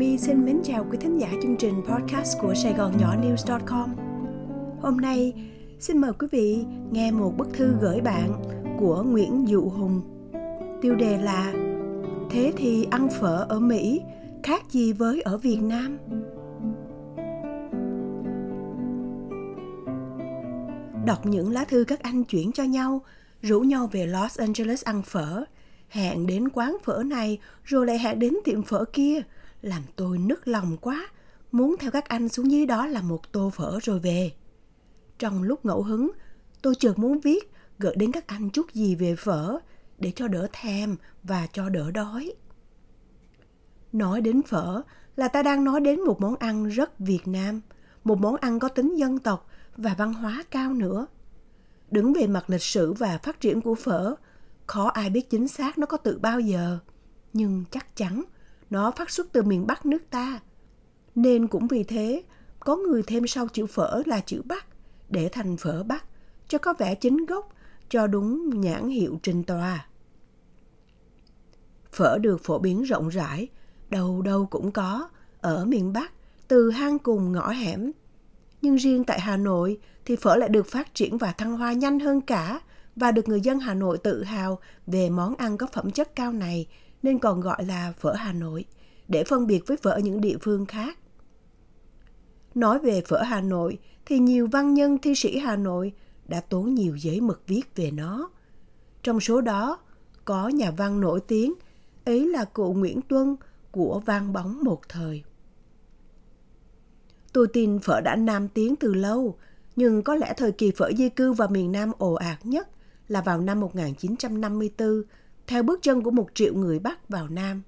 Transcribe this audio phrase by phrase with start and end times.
[0.00, 3.90] My xin mến chào quý thính giả chương trình podcast của Sài Gòn Nhỏ News.com.
[4.80, 5.32] Hôm nay
[5.80, 8.42] xin mời quý vị nghe một bức thư gửi bạn
[8.78, 10.02] của Nguyễn Dụ Hùng.
[10.82, 11.52] Tiêu đề là
[12.30, 14.00] Thế thì ăn phở ở Mỹ
[14.42, 15.98] khác gì với ở Việt Nam?
[21.06, 23.00] Đọc những lá thư các anh chuyển cho nhau,
[23.42, 25.44] rủ nhau về Los Angeles ăn phở,
[25.88, 29.22] hẹn đến quán phở này rồi lại hẹn đến tiệm phở kia–
[29.62, 31.08] làm tôi nức lòng quá,
[31.52, 34.32] muốn theo các anh xuống dưới đó làm một tô phở rồi về.
[35.18, 36.10] Trong lúc ngẫu hứng,
[36.62, 39.58] tôi chợt muốn viết gửi đến các anh chút gì về phở
[39.98, 42.32] để cho đỡ thèm và cho đỡ đói.
[43.92, 44.82] Nói đến phở
[45.16, 47.60] là ta đang nói đến một món ăn rất Việt Nam,
[48.04, 51.06] một món ăn có tính dân tộc và văn hóa cao nữa.
[51.90, 54.14] Đứng về mặt lịch sử và phát triển của phở,
[54.66, 56.78] khó ai biết chính xác nó có từ bao giờ,
[57.32, 58.22] nhưng chắc chắn
[58.70, 60.40] nó phát xuất từ miền Bắc nước ta.
[61.14, 62.22] Nên cũng vì thế,
[62.60, 64.66] có người thêm sau chữ phở là chữ Bắc
[65.08, 66.04] để thành phở Bắc,
[66.48, 67.52] cho có vẻ chính gốc,
[67.88, 69.86] cho đúng nhãn hiệu trình tòa.
[71.92, 73.48] Phở được phổ biến rộng rãi,
[73.90, 75.08] đâu đâu cũng có,
[75.40, 76.12] ở miền Bắc,
[76.48, 77.92] từ hang cùng ngõ hẻm.
[78.62, 82.00] Nhưng riêng tại Hà Nội thì phở lại được phát triển và thăng hoa nhanh
[82.00, 82.60] hơn cả
[82.96, 86.32] và được người dân Hà Nội tự hào về món ăn có phẩm chất cao
[86.32, 86.66] này
[87.02, 88.64] nên còn gọi là phở Hà Nội
[89.08, 90.98] để phân biệt với phở ở những địa phương khác.
[92.54, 95.92] Nói về phở Hà Nội thì nhiều văn nhân thi sĩ Hà Nội
[96.28, 98.30] đã tốn nhiều giấy mực viết về nó.
[99.02, 99.78] Trong số đó
[100.24, 101.54] có nhà văn nổi tiếng,
[102.04, 103.36] ấy là cụ Nguyễn Tuân
[103.70, 105.24] của Vang Bóng một thời.
[107.32, 109.36] Tôi tin phở đã nam tiếng từ lâu,
[109.76, 112.68] nhưng có lẽ thời kỳ phở di cư vào miền Nam ồ ạt nhất
[113.08, 115.02] là vào năm 1954
[115.46, 117.62] theo bước chân của một triệu người Bắc vào Nam.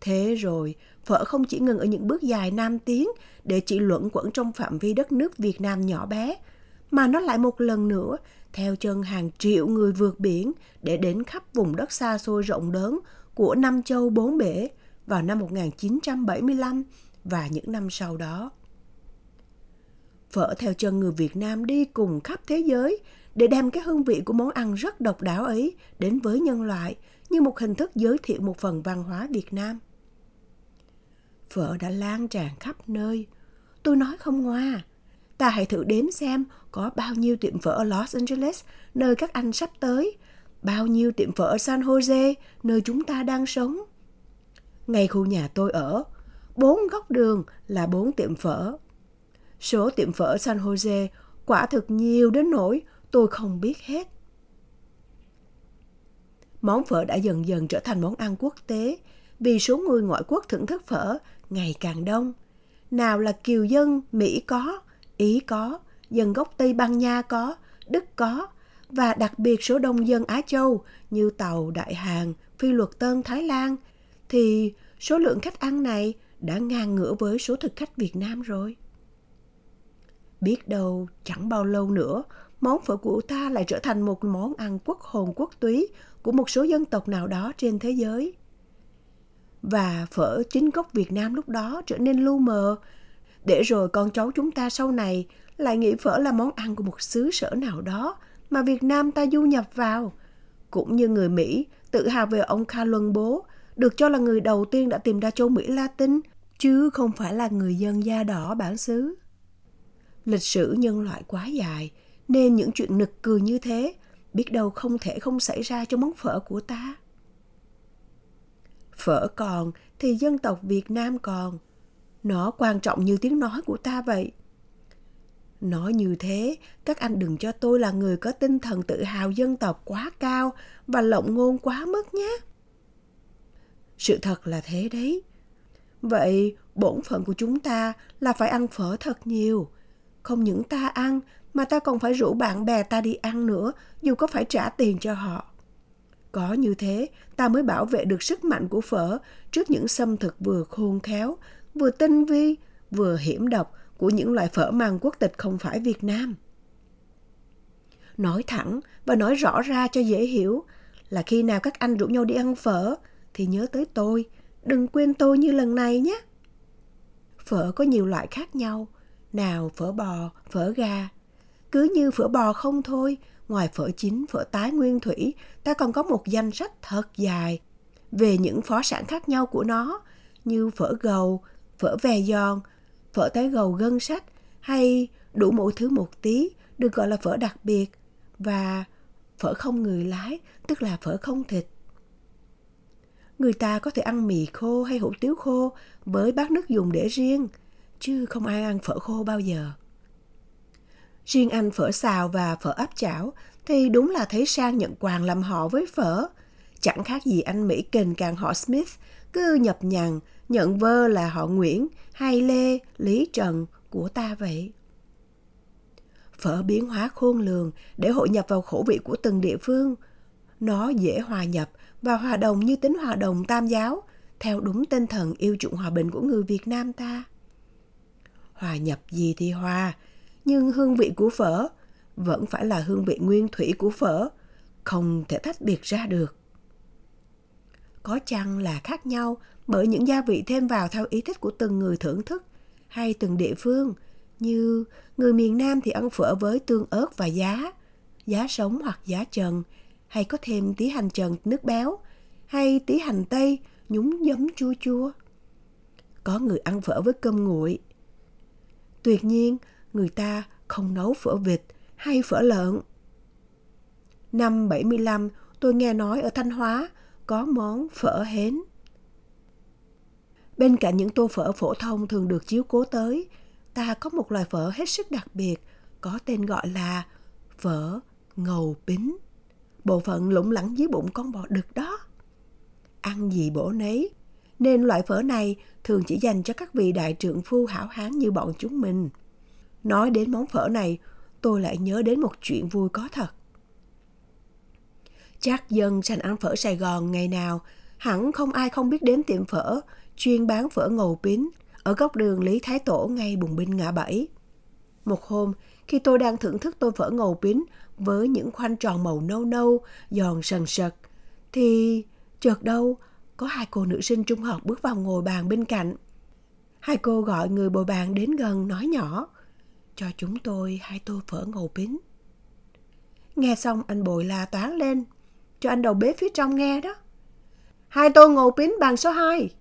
[0.00, 3.08] Thế rồi, phở không chỉ ngừng ở những bước dài nam tiến
[3.44, 6.36] để chỉ luẩn quẩn trong phạm vi đất nước Việt Nam nhỏ bé,
[6.90, 8.16] mà nó lại một lần nữa
[8.52, 12.72] theo chân hàng triệu người vượt biển để đến khắp vùng đất xa xôi rộng
[12.72, 13.00] lớn
[13.34, 14.68] của năm châu bốn bể
[15.06, 16.84] vào năm 1975
[17.24, 18.50] và những năm sau đó.
[20.30, 22.98] Phở theo chân người Việt Nam đi cùng khắp thế giới
[23.34, 26.62] để đem cái hương vị của món ăn rất độc đáo ấy đến với nhân
[26.62, 26.96] loại
[27.30, 29.78] như một hình thức giới thiệu một phần văn hóa Việt Nam.
[31.50, 33.26] Phở đã lan tràn khắp nơi.
[33.82, 34.82] Tôi nói không ngoa.
[35.38, 39.32] Ta hãy thử đếm xem có bao nhiêu tiệm phở ở Los Angeles, nơi các
[39.32, 40.16] anh sắp tới.
[40.62, 43.78] Bao nhiêu tiệm phở ở San Jose, nơi chúng ta đang sống.
[44.86, 46.04] Ngay khu nhà tôi ở,
[46.56, 48.76] bốn góc đường là bốn tiệm phở.
[49.60, 51.06] Số tiệm phở ở San Jose
[51.46, 52.82] quả thực nhiều đến nỗi
[53.14, 54.08] tôi không biết hết.
[56.62, 58.98] Món phở đã dần dần trở thành món ăn quốc tế
[59.40, 61.18] vì số người ngoại quốc thưởng thức phở
[61.50, 62.32] ngày càng đông.
[62.90, 64.80] Nào là kiều dân Mỹ có,
[65.16, 65.78] Ý có,
[66.10, 67.56] dân gốc Tây Ban Nha có,
[67.88, 68.46] Đức có,
[68.88, 73.22] và đặc biệt số đông dân Á Châu như Tàu, Đại Hàn, Phi Luật Tân,
[73.22, 73.76] Thái Lan,
[74.28, 78.42] thì số lượng khách ăn này đã ngang ngửa với số thực khách Việt Nam
[78.42, 78.76] rồi.
[80.40, 82.22] Biết đâu chẳng bao lâu nữa,
[82.64, 85.88] món phở của ta lại trở thành một món ăn quốc hồn quốc túy
[86.22, 88.34] của một số dân tộc nào đó trên thế giới.
[89.62, 92.76] Và phở chính gốc Việt Nam lúc đó trở nên lu mờ,
[93.44, 95.26] để rồi con cháu chúng ta sau này
[95.56, 98.16] lại nghĩ phở là món ăn của một xứ sở nào đó
[98.50, 100.12] mà Việt Nam ta du nhập vào.
[100.70, 103.44] Cũng như người Mỹ tự hào về ông Kha Luân Bố,
[103.76, 106.20] được cho là người đầu tiên đã tìm ra châu Mỹ Latin,
[106.58, 109.14] chứ không phải là người dân da đỏ bản xứ.
[110.24, 111.90] Lịch sử nhân loại quá dài,
[112.28, 113.94] nên những chuyện nực cười như thế
[114.32, 116.96] biết đâu không thể không xảy ra cho món phở của ta.
[118.96, 121.58] Phở còn thì dân tộc Việt Nam còn.
[122.22, 124.32] Nó quan trọng như tiếng nói của ta vậy.
[125.60, 129.30] Nói như thế, các anh đừng cho tôi là người có tinh thần tự hào
[129.30, 130.52] dân tộc quá cao
[130.86, 132.36] và lộng ngôn quá mức nhé.
[133.98, 135.22] Sự thật là thế đấy.
[136.02, 139.70] Vậy, bổn phận của chúng ta là phải ăn phở thật nhiều.
[140.22, 141.20] Không những ta ăn
[141.54, 143.72] mà ta còn phải rủ bạn bè ta đi ăn nữa,
[144.02, 145.46] dù có phải trả tiền cho họ.
[146.32, 149.18] Có như thế, ta mới bảo vệ được sức mạnh của phở
[149.50, 151.36] trước những xâm thực vừa khôn khéo,
[151.74, 152.56] vừa tinh vi,
[152.90, 156.34] vừa hiểm độc của những loại phở mang quốc tịch không phải Việt Nam.
[158.16, 160.64] Nói thẳng và nói rõ ra cho dễ hiểu
[161.08, 162.94] là khi nào các anh rủ nhau đi ăn phở
[163.34, 164.24] thì nhớ tới tôi,
[164.64, 166.20] đừng quên tôi như lần này nhé.
[167.44, 168.88] Phở có nhiều loại khác nhau,
[169.32, 171.08] nào phở bò, phở gà,
[171.74, 173.16] cứ như phở bò không thôi,
[173.48, 175.34] ngoài phở chín, phở tái nguyên thủy,
[175.64, 177.60] ta còn có một danh sách thật dài
[178.12, 180.02] về những phó sản khác nhau của nó,
[180.44, 181.42] như phở gầu,
[181.78, 182.60] phở vè giòn,
[183.12, 184.24] phở tái gầu gân sách
[184.60, 186.48] hay đủ mỗi thứ một tí
[186.78, 187.86] được gọi là phở đặc biệt
[188.38, 188.84] và
[189.38, 191.66] phở không người lái tức là phở không thịt.
[193.38, 195.72] Người ta có thể ăn mì khô hay hủ tiếu khô
[196.04, 197.48] với bát nước dùng để riêng,
[198.00, 199.70] chứ không ai ăn phở khô bao giờ.
[201.26, 203.32] Riêng anh phở xào và phở áp chảo
[203.66, 206.26] thì đúng là thấy sang nhận quàng làm họ với phở.
[206.80, 208.88] Chẳng khác gì anh Mỹ kình càng họ Smith
[209.32, 214.72] cứ nhập nhằn nhận vơ là họ Nguyễn hay Lê, Lý Trần của ta vậy.
[216.38, 219.94] Phở biến hóa khôn lường để hội nhập vào khẩu vị của từng địa phương.
[220.60, 221.70] Nó dễ hòa nhập
[222.02, 224.02] và hòa đồng như tính hòa đồng tam giáo,
[224.40, 227.24] theo đúng tinh thần yêu chuộng hòa bình của người Việt Nam ta.
[228.52, 229.92] Hòa nhập gì thì hòa,
[230.44, 231.68] nhưng hương vị của phở
[232.16, 234.28] vẫn phải là hương vị nguyên thủy của phở,
[234.84, 236.36] không thể tách biệt ra được.
[238.02, 239.36] Có chăng là khác nhau
[239.66, 242.42] bởi những gia vị thêm vào theo ý thích của từng người thưởng thức
[242.88, 243.94] hay từng địa phương,
[244.40, 244.84] như
[245.16, 247.72] người miền Nam thì ăn phở với tương ớt và giá,
[248.26, 249.62] giá sống hoặc giá trần,
[250.06, 251.98] hay có thêm tí hành trần nước béo,
[252.46, 253.58] hay tí hành tây
[253.88, 255.10] nhúng giấm chua chua.
[256.24, 257.78] Có người ăn phở với cơm nguội.
[259.02, 259.56] Tuyệt nhiên,
[259.94, 261.62] người ta không nấu phở vịt
[261.96, 262.80] hay phở lợn.
[264.32, 265.28] Năm 75,
[265.60, 266.88] tôi nghe nói ở Thanh Hóa
[267.26, 268.60] có món phở hến.
[270.56, 273.28] Bên cạnh những tô phở phổ thông thường được chiếu cố tới,
[273.74, 275.56] ta có một loại phở hết sức đặc biệt
[276.00, 277.06] có tên gọi là
[277.58, 278.00] phở
[278.36, 279.16] ngầu bính.
[279.84, 281.98] Bộ phận lủng lẳng dưới bụng con bò đực đó.
[283.00, 284.10] Ăn gì bổ nấy,
[284.58, 288.10] nên loại phở này thường chỉ dành cho các vị đại trượng phu hảo hán
[288.10, 289.08] như bọn chúng mình.
[289.84, 290.98] Nói đến món phở này,
[291.40, 293.28] tôi lại nhớ đến một chuyện vui có thật.
[295.40, 297.60] Chắc dân sành ăn phở Sài Gòn ngày nào,
[297.96, 299.80] hẳn không ai không biết đến tiệm phở
[300.16, 301.48] chuyên bán phở ngầu pín
[301.82, 304.28] ở góc đường Lý Thái Tổ ngay bùng binh ngã bảy.
[305.04, 305.52] Một hôm,
[305.88, 307.64] khi tôi đang thưởng thức tô phở ngầu pín
[307.98, 310.94] với những khoanh tròn màu nâu nâu, giòn sần sật,
[311.52, 312.02] thì
[312.40, 312.98] chợt đâu
[313.36, 315.96] có hai cô nữ sinh trung học bước vào ngồi bàn bên cạnh.
[316.80, 319.28] Hai cô gọi người bồi bàn đến gần nói nhỏ,
[319.96, 321.98] cho chúng tôi hai tô phở ngầu bính.
[323.36, 325.04] Nghe xong anh bồi la toán lên,
[325.60, 326.94] cho anh đầu bếp phía trong nghe đó.
[327.88, 329.54] Hai tô ngầu bính bàn số 2.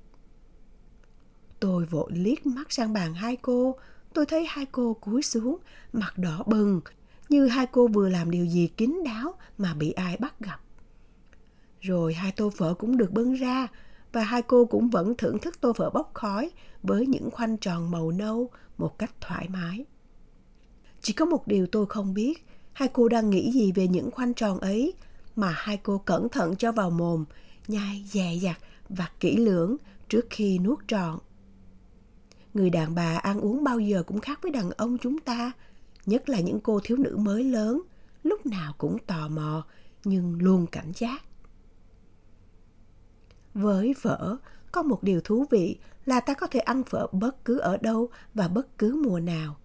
[1.59, 3.75] Tôi vội liếc mắt sang bàn hai cô,
[4.13, 5.57] tôi thấy hai cô cúi xuống,
[5.93, 6.81] mặt đỏ bừng,
[7.29, 10.59] như hai cô vừa làm điều gì kín đáo mà bị ai bắt gặp.
[11.79, 13.67] Rồi hai tô phở cũng được bưng ra,
[14.11, 16.51] và hai cô cũng vẫn thưởng thức tô phở bốc khói
[16.83, 19.85] với những khoanh tròn màu nâu một cách thoải mái.
[21.03, 24.33] Chỉ có một điều tôi không biết, hai cô đang nghĩ gì về những khoanh
[24.33, 24.93] tròn ấy
[25.35, 27.25] mà hai cô cẩn thận cho vào mồm,
[27.67, 28.57] nhai dè dặt
[28.89, 29.77] và kỹ lưỡng
[30.09, 31.19] trước khi nuốt trọn.
[32.53, 35.51] Người đàn bà ăn uống bao giờ cũng khác với đàn ông chúng ta,
[36.05, 37.81] nhất là những cô thiếu nữ mới lớn,
[38.23, 39.65] lúc nào cũng tò mò
[40.03, 41.23] nhưng luôn cảnh giác.
[43.53, 44.37] Với phở,
[44.71, 48.09] có một điều thú vị là ta có thể ăn phở bất cứ ở đâu
[48.33, 49.55] và bất cứ mùa nào.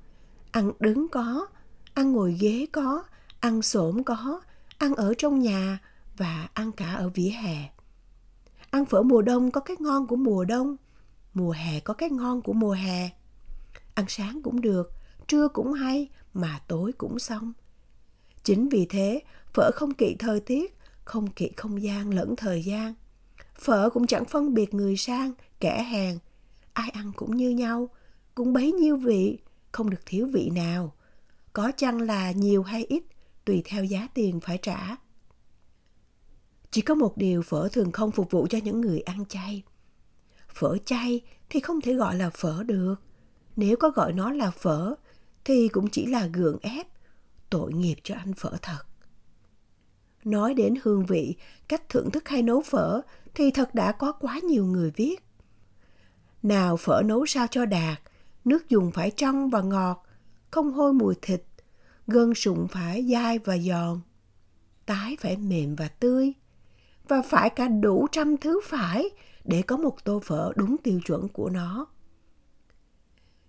[0.50, 1.46] Ăn đứng có,
[1.94, 3.04] ăn ngồi ghế có,
[3.40, 4.40] ăn xổm có,
[4.78, 5.78] ăn ở trong nhà
[6.16, 7.70] và ăn cả ở vỉa hè.
[8.70, 10.76] Ăn phở mùa đông có cái ngon của mùa đông,
[11.34, 13.10] mùa hè có cái ngon của mùa hè.
[13.94, 14.92] Ăn sáng cũng được,
[15.26, 17.52] trưa cũng hay, mà tối cũng xong.
[18.42, 19.22] Chính vì thế,
[19.54, 22.94] phở không kỵ thời tiết, không kỵ không gian lẫn thời gian.
[23.60, 26.18] Phở cũng chẳng phân biệt người sang, kẻ hèn.
[26.72, 27.88] Ai ăn cũng như nhau,
[28.34, 29.38] cũng bấy nhiêu vị,
[29.72, 30.94] không được thiếu vị nào.
[31.52, 33.02] Có chăng là nhiều hay ít,
[33.44, 34.96] tùy theo giá tiền phải trả.
[36.70, 39.62] Chỉ có một điều phở thường không phục vụ cho những người ăn chay.
[40.48, 41.20] Phở chay
[41.50, 42.94] thì không thể gọi là phở được.
[43.56, 44.94] Nếu có gọi nó là phở
[45.44, 46.86] thì cũng chỉ là gượng ép.
[47.50, 48.78] Tội nghiệp cho anh phở thật.
[50.24, 51.36] Nói đến hương vị,
[51.68, 53.00] cách thưởng thức hay nấu phở
[53.34, 55.16] thì thật đã có quá nhiều người viết.
[56.42, 57.98] Nào phở nấu sao cho đạt,
[58.44, 60.06] nước dùng phải trong và ngọt,
[60.50, 61.42] không hôi mùi thịt,
[62.06, 64.00] gân sụn phải dai và giòn,
[64.86, 66.32] tái phải mềm và tươi,
[67.08, 69.10] và phải cả đủ trăm thứ phải
[69.44, 71.86] để có một tô phở đúng tiêu chuẩn của nó.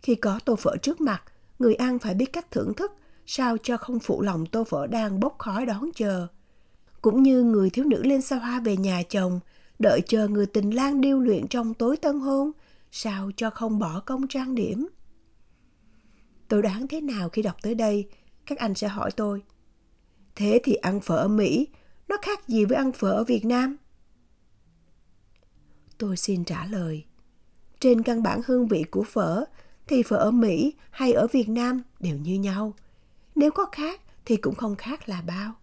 [0.01, 1.24] Khi có tô phở trước mặt,
[1.60, 2.91] người ăn phải biết cách thưởng thức
[3.25, 6.27] sao cho không phụ lòng tô phở đang bốc khói đón chờ.
[7.01, 9.39] Cũng như người thiếu nữ lên xa hoa về nhà chồng,
[9.79, 12.51] đợi chờ người tình lang điêu luyện trong tối tân hôn,
[12.91, 14.88] sao cho không bỏ công trang điểm.
[16.48, 18.10] Tôi đoán thế nào khi đọc tới đây,
[18.46, 19.43] các anh sẽ hỏi tôi.
[20.36, 21.67] Thế thì ăn phở ở Mỹ,
[22.08, 23.77] nó khác gì với ăn phở ở Việt Nam?
[25.98, 27.05] Tôi xin trả lời.
[27.79, 29.46] trên căn bản hương vị của phở
[29.88, 32.74] thì phở ở Mỹ hay ở Việt Nam đều như nhau.
[33.36, 35.53] Nếu có khác thì cũng không khác là bao.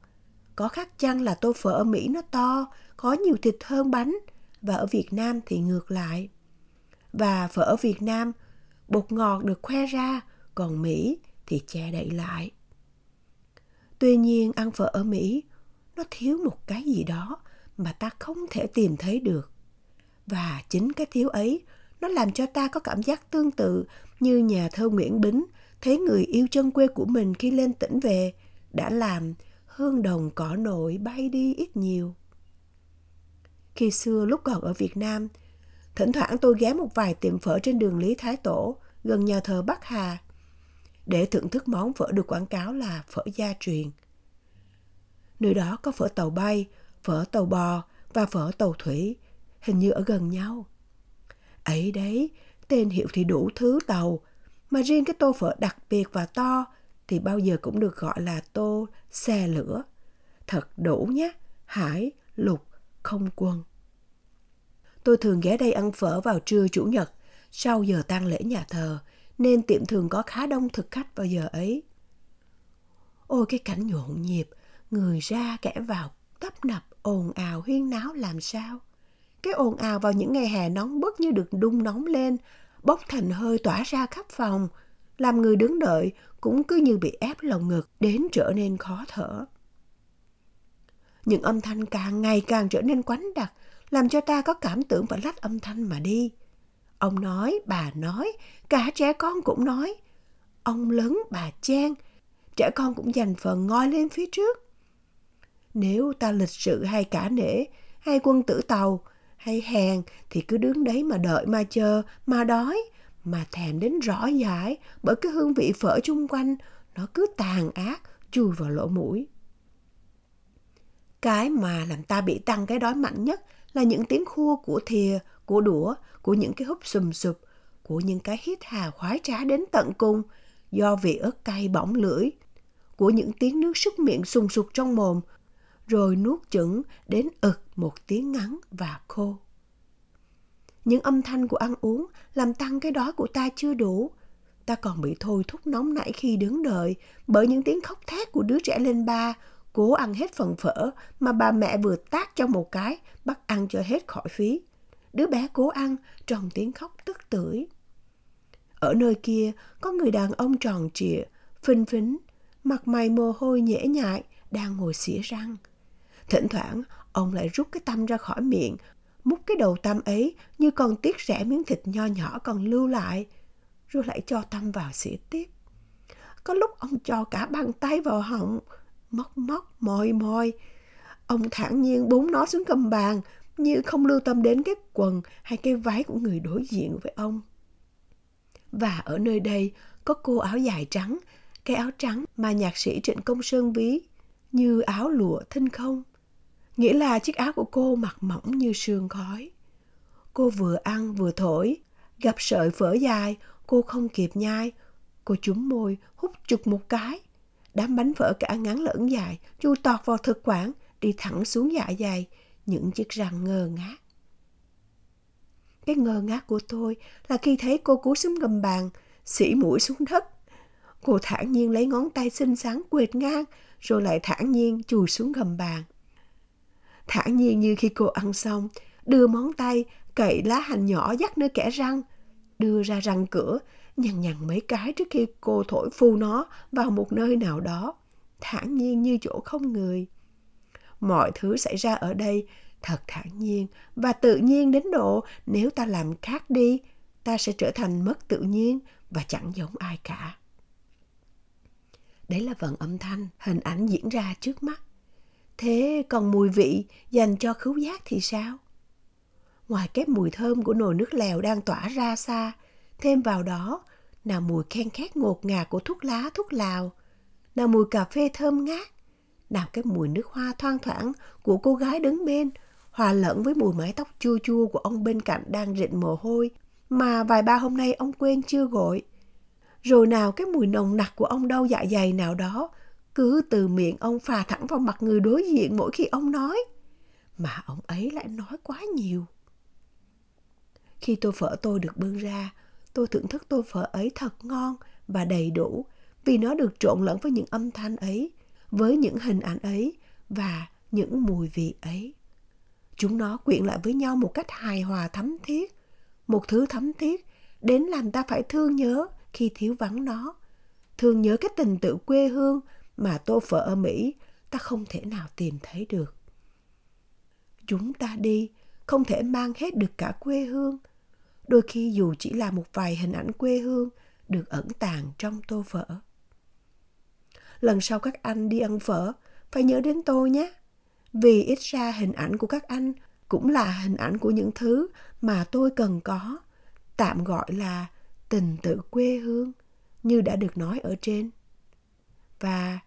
[0.57, 4.19] Có khác chăng là tô phở ở Mỹ nó to, có nhiều thịt hơn bánh,
[4.63, 6.29] và ở Việt Nam thì ngược lại.
[7.19, 8.33] Và phở ở Việt Nam,
[8.89, 10.21] bột ngọt được khoe ra,
[10.55, 12.51] còn Mỹ thì che đậy lại.
[13.99, 15.45] Tuy nhiên ăn phở ở Mỹ,
[15.97, 17.39] nó thiếu một cái gì đó
[17.77, 19.51] mà ta không thể tìm thấy được.
[20.27, 21.65] Và chính cái thiếu ấy,
[22.01, 23.85] nó làm cho ta có cảm giác tương tự
[24.21, 25.45] như nhà thơ Nguyễn Bính
[25.81, 28.33] thấy người yêu chân quê của mình khi lên tỉnh về
[28.73, 29.35] đã làm
[29.67, 32.15] hương đồng cỏ nổi bay đi ít nhiều.
[33.75, 35.29] Khi xưa lúc còn ở Việt Nam,
[35.97, 39.41] thỉnh thoảng tôi ghé một vài tiệm phở trên đường Lý Thái Tổ gần nhà
[39.41, 40.19] thờ Bắc Hà
[41.07, 43.91] để thưởng thức món phở được quảng cáo là phở gia truyền.
[45.41, 46.69] Nơi đó có phở tàu bay,
[47.03, 49.17] phở tàu bò và phở tàu thủy,
[49.61, 50.67] hình như ở gần nhau.
[51.65, 52.31] Ấy đấy,
[52.69, 54.21] tên hiệu thì đủ thứ tàu,
[54.71, 56.65] mà riêng cái tô phở đặc biệt và to
[57.09, 59.83] thì bao giờ cũng được gọi là tô xe lửa.
[60.47, 61.33] Thật đủ nhé,
[61.65, 62.67] hải, lục,
[63.03, 63.63] không quân.
[65.07, 67.13] Tôi thường ghé đây ăn phở vào trưa chủ nhật,
[67.51, 68.99] sau giờ tang lễ nhà thờ,
[69.39, 71.83] nên tiệm thường có khá đông thực khách vào giờ ấy.
[73.27, 74.49] Ôi cái cảnh nhộn nhịp,
[74.91, 76.11] người ra kẻ vào,
[76.41, 78.79] tấp nập, ồn ào huyên náo làm sao.
[79.43, 82.37] Cái ồn ào vào những ngày hè nóng bức như được đun nóng lên,
[82.83, 84.69] bốc thành hơi tỏa ra khắp phòng,
[85.19, 89.05] làm người đứng đợi cũng cứ như bị ép lồng ngực đến trở nên khó
[89.09, 89.45] thở.
[91.25, 93.53] Những âm thanh càng ngày càng trở nên quánh đặc,
[93.91, 96.31] làm cho ta có cảm tưởng và lách âm thanh mà đi.
[96.99, 98.33] Ông nói, bà nói,
[98.69, 99.95] cả trẻ con cũng nói.
[100.63, 101.95] Ông lớn, bà chen,
[102.57, 104.59] trẻ con cũng dành phần ngoi lên phía trước.
[105.75, 107.65] Nếu ta lịch sự hay cả nể,
[108.01, 109.01] hay quân tử tàu,
[109.37, 112.83] hay hèn thì cứ đứng đấy mà đợi mà chờ, mà đói,
[113.25, 116.57] mà thèm đến rõ dãi bởi cái hương vị phở chung quanh
[116.95, 119.29] nó cứ tàn ác chui vào lỗ mũi.
[121.21, 123.41] Cái mà làm ta bị tăng cái đói mạnh nhất
[123.77, 127.41] là những tiếng khua của thìa, của đũa, của những cái húp sùm sụp,
[127.83, 130.23] của những cái hít hà khoái trá đến tận cùng
[130.71, 132.31] do vị ớt cay bỏng lưỡi,
[132.97, 135.21] của những tiếng nước súc miệng sùng sục trong mồm,
[135.87, 139.37] rồi nuốt chửng đến ực một tiếng ngắn và khô.
[140.85, 144.11] Những âm thanh của ăn uống làm tăng cái đói của ta chưa đủ.
[144.67, 148.33] Ta còn bị thôi thúc nóng nảy khi đứng đợi bởi những tiếng khóc thét
[148.33, 149.35] của đứa trẻ lên ba,
[149.77, 150.91] cố ăn hết phần phở
[151.21, 154.61] mà bà mẹ vừa tát cho một cái, bắt ăn cho hết khỏi phí.
[155.13, 157.67] Đứa bé cố ăn trong tiếng khóc tức tưởi.
[158.81, 161.23] Ở nơi kia có người đàn ông tròn trịa,
[161.63, 162.17] phinh phính,
[162.65, 165.57] mặt mày mồ hôi nhễ nhại, đang ngồi xỉa răng.
[166.29, 168.77] Thỉnh thoảng, ông lại rút cái tâm ra khỏi miệng,
[169.25, 172.87] múc cái đầu tâm ấy như còn tiếc rẻ miếng thịt nho nhỏ còn lưu
[172.87, 173.27] lại,
[173.89, 175.47] rồi lại cho tâm vào xỉa tiếp.
[176.45, 178.61] Có lúc ông cho cả bàn tay vào họng,
[179.11, 180.53] móc móc, mòi mòi.
[181.27, 183.21] Ông thản nhiên búng nó xuống cầm bàn,
[183.57, 187.13] như không lưu tâm đến cái quần hay cái váy của người đối diện với
[187.17, 187.41] ông.
[188.73, 189.73] Và ở nơi đây
[190.05, 191.19] có cô áo dài trắng,
[191.65, 194.01] cái áo trắng mà nhạc sĩ Trịnh Công Sơn ví
[194.53, 196.03] như áo lụa thinh không.
[196.77, 199.51] Nghĩa là chiếc áo của cô mặc mỏng như sương khói.
[200.35, 201.77] Cô vừa ăn vừa thổi,
[202.19, 203.37] gặp sợi phở dài,
[203.67, 204.73] cô không kịp nhai.
[205.25, 207.21] Cô chúm môi, hút chục một cái.
[207.77, 211.73] Đám bánh vỡ cả ngắn lẫn dài, chui tọt vào thực quản, đi thẳng xuống
[211.73, 212.27] dạ dày,
[212.67, 213.97] những chiếc răng ngơ ngác.
[215.87, 216.97] Cái ngơ ngác của tôi
[217.29, 218.91] là khi thấy cô cúi xuống gầm bàn,
[219.25, 220.25] xỉ mũi xuống đất.
[221.03, 223.45] Cô thản nhiên lấy ngón tay xinh xắn quệt ngang,
[223.81, 225.83] rồi lại thản nhiên chùi xuống gầm bàn.
[227.07, 228.69] Thản nhiên như khi cô ăn xong,
[229.07, 232.03] đưa món tay, cậy lá hành nhỏ dắt nơi kẻ răng,
[232.59, 233.59] đưa ra răng cửa,
[233.97, 237.95] nhằn nhằn mấy cái trước khi cô thổi phu nó vào một nơi nào đó,
[238.41, 240.07] thản nhiên như chỗ không người.
[241.01, 242.47] Mọi thứ xảy ra ở đây
[242.83, 246.81] thật thản nhiên và tự nhiên đến độ nếu ta làm khác đi,
[247.25, 248.79] ta sẽ trở thành mất tự nhiên
[249.11, 250.37] và chẳng giống ai cả.
[252.29, 254.81] Đấy là vận âm thanh, hình ảnh diễn ra trước mắt.
[255.59, 258.57] Thế còn mùi vị dành cho khứu giác thì sao?
[259.69, 262.53] Ngoài cái mùi thơm của nồi nước lèo đang tỏa ra xa,
[262.99, 263.85] thêm vào đó
[264.25, 266.93] là mùi khen khét ngột ngạt của thuốc lá, thuốc lào,
[267.55, 268.89] là mùi cà phê thơm ngát,
[269.51, 271.13] nào cái mùi nước hoa thoang thoảng
[271.43, 272.51] của cô gái đứng bên,
[272.91, 276.19] hòa lẫn với mùi mái tóc chua chua của ông bên cạnh đang rịn mồ
[276.21, 276.51] hôi,
[276.89, 279.03] mà vài ba hôm nay ông quên chưa gọi.
[279.83, 282.71] Rồi nào cái mùi nồng nặc của ông đau dạ dày nào đó,
[283.15, 286.59] cứ từ miệng ông phà thẳng vào mặt người đối diện mỗi khi ông nói.
[287.39, 289.25] Mà ông ấy lại nói quá nhiều.
[290.99, 292.51] Khi tôi phở tôi được bưng ra,
[292.97, 294.77] tôi thưởng thức tô phở ấy thật ngon
[295.09, 295.87] và đầy đủ
[296.25, 298.33] vì nó được trộn lẫn với những âm thanh ấy,
[298.71, 299.97] với những hình ảnh ấy
[300.29, 302.15] và những mùi vị ấy.
[302.97, 305.75] Chúng nó quyện lại với nhau một cách hài hòa thấm thiết,
[306.27, 307.27] một thứ thấm thiết
[307.63, 310.35] đến làm ta phải thương nhớ khi thiếu vắng nó.
[310.99, 312.61] Thương nhớ cái tình tự quê hương
[312.97, 314.15] mà tô phở ở Mỹ
[314.51, 316.15] ta không thể nào tìm thấy được.
[317.67, 318.51] Chúng ta đi
[318.87, 320.79] không thể mang hết được cả quê hương.
[321.49, 323.89] Đôi khi dù chỉ là một vài hình ảnh quê hương
[324.29, 325.85] được ẩn tàng trong tô phở.
[327.61, 329.13] Lần sau các anh đi ăn phở,
[329.53, 330.53] phải nhớ đến tôi nhé.
[331.13, 332.93] Vì ít ra hình ảnh của các anh
[333.29, 334.89] cũng là hình ảnh của những thứ
[335.21, 336.39] mà tôi cần có,
[336.97, 337.87] tạm gọi là
[338.29, 339.53] tình tự quê hương,
[340.03, 341.31] như đã được nói ở trên.
[342.41, 342.79] Và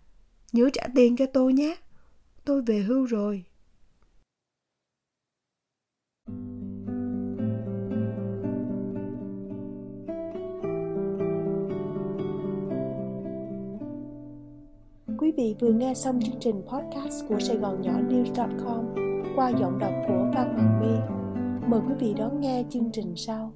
[0.51, 1.75] nhớ trả tiền cho tôi nhé,
[2.45, 3.43] tôi về hưu rồi.
[15.29, 18.85] Quý vị vừa nghe xong chương trình podcast của Sài Gòn Nhỏ News.com
[19.35, 20.95] qua giọng đọc của Phan Hoàng My.
[21.67, 23.53] Mời quý vị đón nghe chương trình sau.